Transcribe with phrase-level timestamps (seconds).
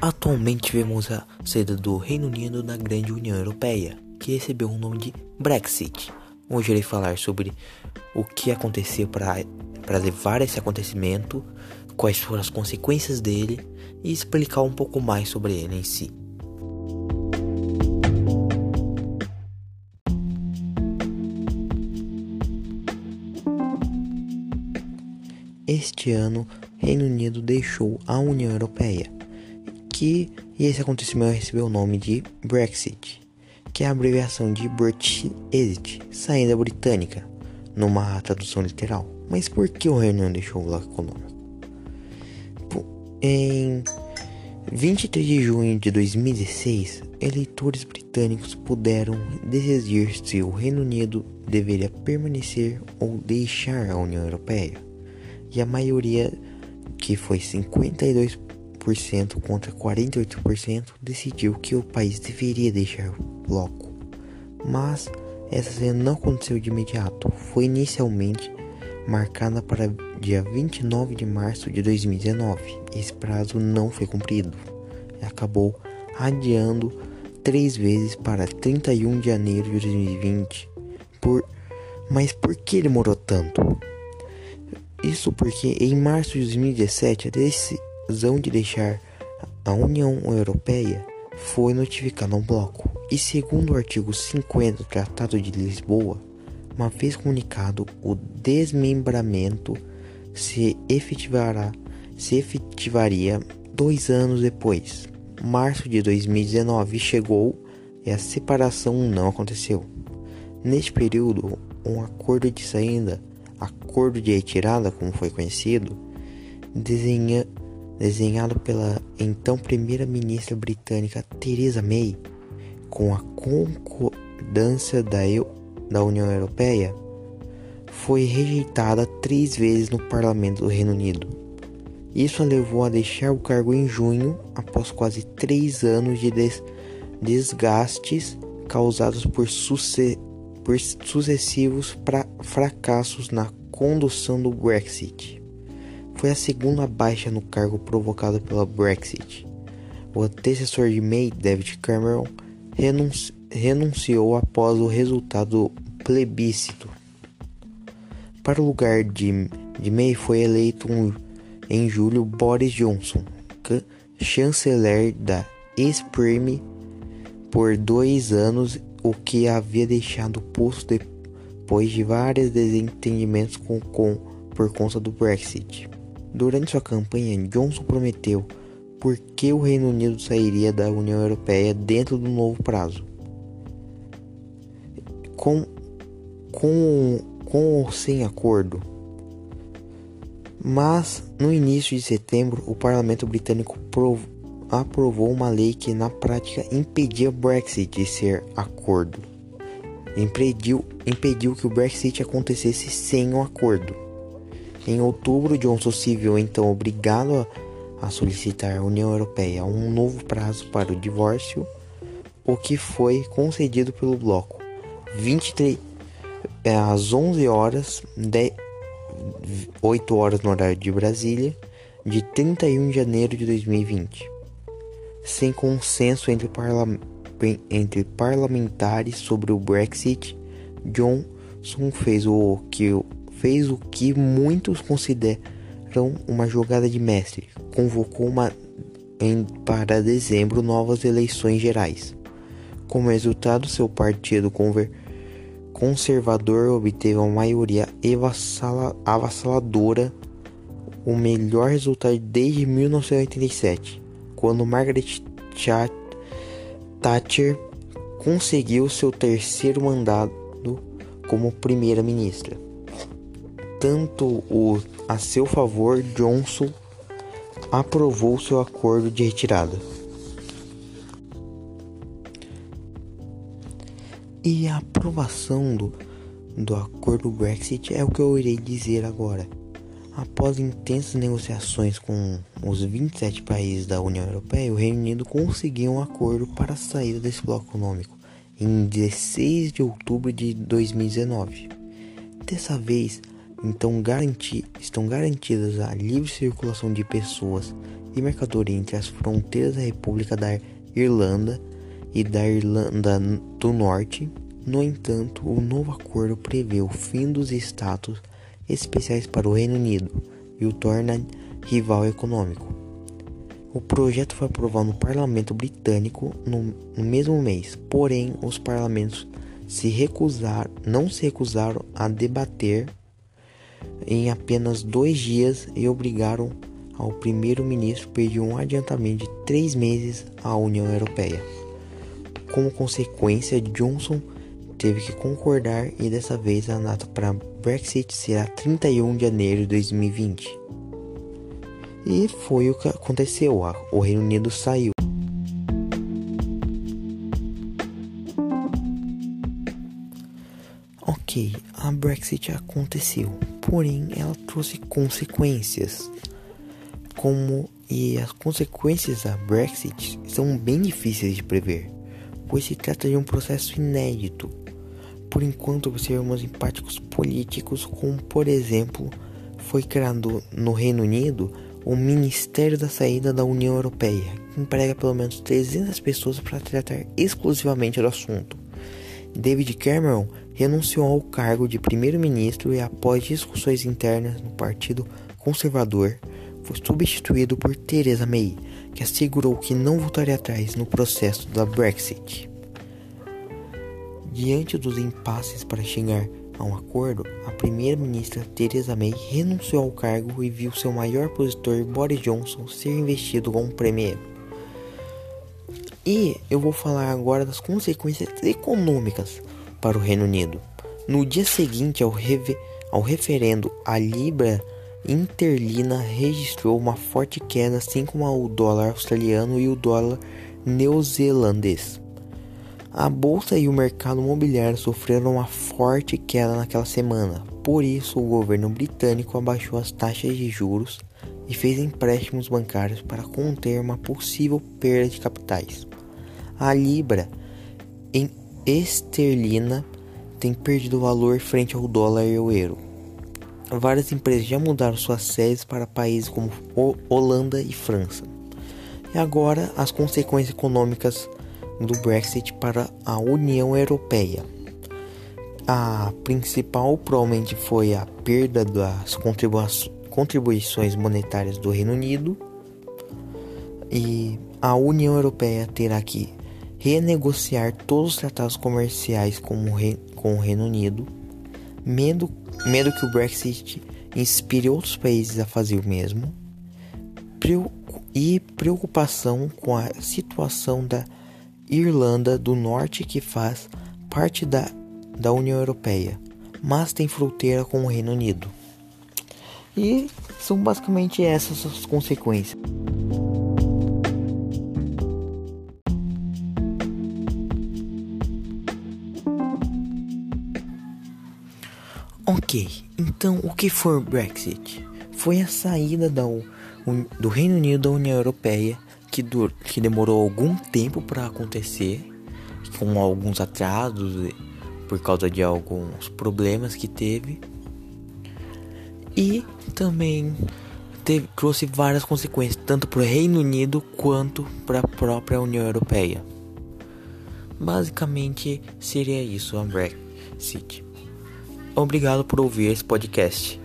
[0.00, 4.98] Atualmente vemos a saída do Reino Unido da grande União Europeia, que recebeu o nome
[4.98, 6.12] de Brexit.
[6.50, 7.50] Hoje irei falar sobre
[8.14, 11.42] o que aconteceu para levar esse acontecimento,
[11.96, 13.66] quais foram as consequências dele
[14.04, 16.10] e explicar um pouco mais sobre ele em si.
[25.66, 29.16] Este ano, Reino Unido deixou a União Europeia
[29.96, 30.28] que
[30.60, 33.18] esse acontecimento recebeu o nome de Brexit,
[33.72, 37.26] que é a abreviação de British Exit, saída britânica,
[37.74, 39.08] numa tradução literal.
[39.30, 41.34] Mas por que o Reino Unido deixou o bloco econômico?
[43.22, 43.82] Em
[44.70, 52.82] 23 de junho de 2016, eleitores britânicos puderam decidir se o Reino Unido deveria permanecer
[53.00, 54.74] ou deixar a União Europeia.
[55.50, 56.30] E a maioria,
[56.98, 58.36] que foi 52
[59.40, 63.92] contra 48% decidiu que o país deveria deixar o bloco.
[64.64, 65.10] Mas
[65.50, 67.30] essa cena não aconteceu de imediato.
[67.30, 68.50] Foi inicialmente
[69.06, 69.88] marcada para
[70.20, 72.60] dia 29 de março de 2019.
[72.94, 74.52] Esse prazo não foi cumprido
[75.20, 75.78] e acabou
[76.18, 76.92] adiando
[77.42, 80.68] três vezes para 31 de janeiro de 2020.
[81.20, 81.44] Por...
[82.10, 83.78] Mas por que demorou tanto?
[85.02, 87.30] Isso porque em março de 2017 a
[88.08, 89.00] decisão de deixar
[89.64, 91.04] a União Europeia
[91.36, 96.18] foi notificada ao bloco, e segundo o artigo 50 do Tratado de Lisboa,
[96.76, 99.76] uma vez comunicado o desmembramento
[100.34, 101.72] se efetivará
[102.16, 103.40] se efetivaria
[103.74, 105.06] dois anos depois.
[105.44, 107.62] Março de 2019 chegou
[108.04, 109.84] e a separação não aconteceu.
[110.64, 113.20] Neste período, um acordo de saída,
[113.60, 115.96] acordo de retirada, como foi conhecido,
[116.74, 117.46] desenha,
[117.98, 122.16] desenhado pela então primeira-ministra britânica Theresa May,
[122.90, 125.46] com a concordância da, EU,
[125.90, 126.94] da União Europeia,
[127.86, 131.26] foi rejeitada três vezes no parlamento do Reino Unido.
[132.14, 136.62] Isso a levou a deixar o cargo em junho, após quase três anos de des
[137.20, 140.18] desgastes causados por, suce
[140.64, 141.96] por sucessivos
[142.42, 145.45] fracassos na condução do Brexit
[146.16, 149.46] foi a segunda baixa no cargo provocada pela Brexit.
[150.14, 152.26] O antecessor de May, David Cameron,
[152.74, 155.72] renunci renunciou após o resultado do
[156.04, 156.88] plebiscito.
[158.42, 159.48] Para o lugar de,
[159.80, 161.12] de May foi eleito um,
[161.70, 163.24] em julho Boris Johnson,
[164.20, 165.44] chanceler da
[165.76, 166.62] ex-Prime
[167.50, 174.16] por dois anos, o que havia deixado o posto depois de vários desentendimentos com, com,
[174.50, 175.88] por conta do Brexit.
[176.36, 178.44] Durante sua campanha, Johnson prometeu
[179.00, 183.02] por que o Reino Unido sairia da União Europeia dentro do novo prazo.
[185.34, 185.64] Com,
[186.52, 188.82] com, com ou sem acordo.
[190.62, 193.78] Mas, no início de setembro, o parlamento britânico
[194.68, 199.20] aprovou uma lei que, na prática, impedia o Brexit de ser acordo.
[200.14, 204.05] Impediu, impediu que o Brexit acontecesse sem um acordo.
[204.86, 207.46] Em outubro, Johnson se viu então obrigado
[208.00, 211.66] a, a solicitar à União Europeia um novo prazo para o divórcio,
[212.44, 214.60] o que foi concedido pelo bloco.
[215.16, 215.78] 23
[216.62, 218.52] é, às 11 horas, 10,
[219.82, 221.56] 8 horas no horário de Brasília,
[222.04, 224.30] de 31 de janeiro de 2020.
[225.24, 226.86] Sem consenso entre, parla
[227.68, 230.38] entre parlamentares sobre o Brexit,
[230.84, 232.94] Johnson fez o que
[233.46, 235.38] fez o que muitos consideram
[236.26, 237.46] uma jogada de mestre.
[237.76, 238.50] Convocou uma,
[239.20, 242.12] em, para dezembro novas eleições gerais.
[242.88, 244.52] Como resultado, seu partido
[245.72, 247.88] conservador obteve uma maioria
[249.04, 250.12] avassaladora,
[251.04, 254.02] o melhor resultado desde 1987,
[254.34, 255.22] quando Margaret
[257.00, 257.56] Thatcher
[258.18, 260.80] conseguiu seu terceiro mandato
[261.28, 262.65] como primeira-ministra
[263.86, 266.68] tanto o, a seu favor, Johnson
[267.70, 269.78] aprovou seu acordo de retirada.
[274.42, 275.92] E a aprovação do,
[276.56, 279.46] do acordo Brexit é o que eu irei dizer agora.
[280.16, 286.02] Após intensas negociações com os 27 países da União Europeia, o Reino Unido conseguiu um
[286.02, 288.18] acordo para a saída desse bloco econômico
[288.58, 291.68] em 16 de outubro de 2019.
[292.44, 293.20] Dessa vez,
[293.62, 297.74] então garanti estão garantidas a livre circulação de pessoas
[298.14, 300.58] e mercadoria entre as fronteiras da República da
[300.94, 301.60] Irlanda
[302.14, 303.20] e da Irlanda
[303.58, 304.30] do Norte.
[304.66, 308.20] No entanto, o novo acordo prevê o fim dos status
[308.68, 310.10] especiais para o Reino Unido
[310.58, 311.20] e o torna
[311.66, 312.74] rival econômico.
[313.72, 319.28] O projeto foi aprovado no parlamento britânico no, mesmo mês, porém os parlamentos
[319.68, 322.86] se recusaram, não se recusaram a debater
[324.06, 326.50] em apenas dois dias e obrigaram
[326.98, 331.42] ao primeiro-ministro a pedir um adiantamento de três meses à União Europeia.
[332.52, 334.20] Como consequência, Johnson
[334.78, 339.66] teve que concordar e dessa vez a data para Brexit será 31 de janeiro de
[339.66, 340.58] 2020.
[342.06, 344.92] E foi o que aconteceu, o Reino Unido saiu.
[351.02, 353.32] Ok, a Brexit aconteceu,
[353.68, 356.10] porém ela trouxe consequências.
[357.16, 361.90] Como e as consequências da Brexit são bem difíceis de prever,
[362.48, 364.48] pois se trata de um processo inédito.
[365.30, 369.10] Por enquanto observamos impactos políticos, como por exemplo,
[369.58, 371.52] foi criado no Reino Unido
[371.84, 377.06] o Ministério da Saída da União Europeia, que emprega pelo menos 300 pessoas para tratar
[377.16, 378.56] exclusivamente do assunto.
[379.34, 385.06] David Cameron renunciou ao cargo de primeiro-ministro e, após discussões internas no Partido
[385.36, 386.18] Conservador,
[386.64, 388.56] foi substituído por Theresa May,
[388.94, 392.50] que assegurou que não voltaria atrás no processo da Brexit.
[394.32, 396.26] Diante dos impasses para chegar
[396.58, 401.84] a um acordo, a primeira-ministra Theresa May renunciou ao cargo e viu seu maior opositor
[401.84, 404.16] Boris Johnson ser investido como premier.
[406.06, 409.42] E eu vou falar agora das consequências econômicas
[409.80, 410.60] para o Reino Unido.
[411.08, 412.14] No dia seguinte ao,
[412.90, 414.62] ao referendo, a libra
[415.08, 420.18] interlina registrou uma forte queda, assim como o dólar australiano e o dólar
[420.64, 422.00] neozelandês.
[422.92, 427.44] A bolsa e o mercado imobiliário sofreram uma forte queda naquela semana.
[427.62, 430.98] Por isso, o governo britânico abaixou as taxas de juros
[431.46, 435.86] e fez empréstimos bancários para conter uma possível perda de capitais.
[436.58, 437.28] A libra
[438.14, 438.30] em
[438.66, 439.84] esterlina
[440.40, 442.78] tem perdido valor frente ao dólar e ao euro.
[443.70, 446.50] Várias empresas já mudaram suas sedes para países como
[447.08, 448.24] Holanda e França.
[449.14, 451.28] E agora as consequências econômicas
[451.80, 454.44] do Brexit para a União Europeia.
[455.66, 459.16] A principal provavelmente foi a perda das
[460.10, 462.36] contribuições monetárias do Reino Unido
[463.90, 466.35] e a União Europeia terá que
[466.78, 471.06] renegociar todos os tratados comerciais com o, Re com o Reino Unido,
[471.84, 472.30] medo,
[472.66, 473.82] medo que o Brexit
[474.14, 476.32] inspire outros países a fazer o mesmo,
[478.14, 481.04] e preocupação com a situação da
[481.68, 483.68] Irlanda do Norte, que faz
[484.10, 484.68] parte da,
[485.16, 486.18] da União Europeia,
[486.62, 488.48] mas tem fronteira com o Reino Unido.
[489.76, 492.58] E são basicamente essas as consequências.
[502.98, 504.86] Então o que foi o Brexit?
[505.12, 506.22] Foi a saída da,
[507.20, 508.78] do Reino Unido da União Europeia
[509.10, 509.24] que,
[509.64, 512.12] que demorou algum tempo para acontecer,
[512.78, 514.32] com alguns atrasos
[514.88, 517.40] por causa de alguns problemas que teve,
[519.16, 520.36] e também
[521.04, 526.22] teve, trouxe várias consequências, tanto para o Reino Unido quanto para a própria União Europeia.
[527.58, 530.85] Basicamente seria isso a Brexit.
[531.76, 533.60] Obrigado por ouvir esse podcast.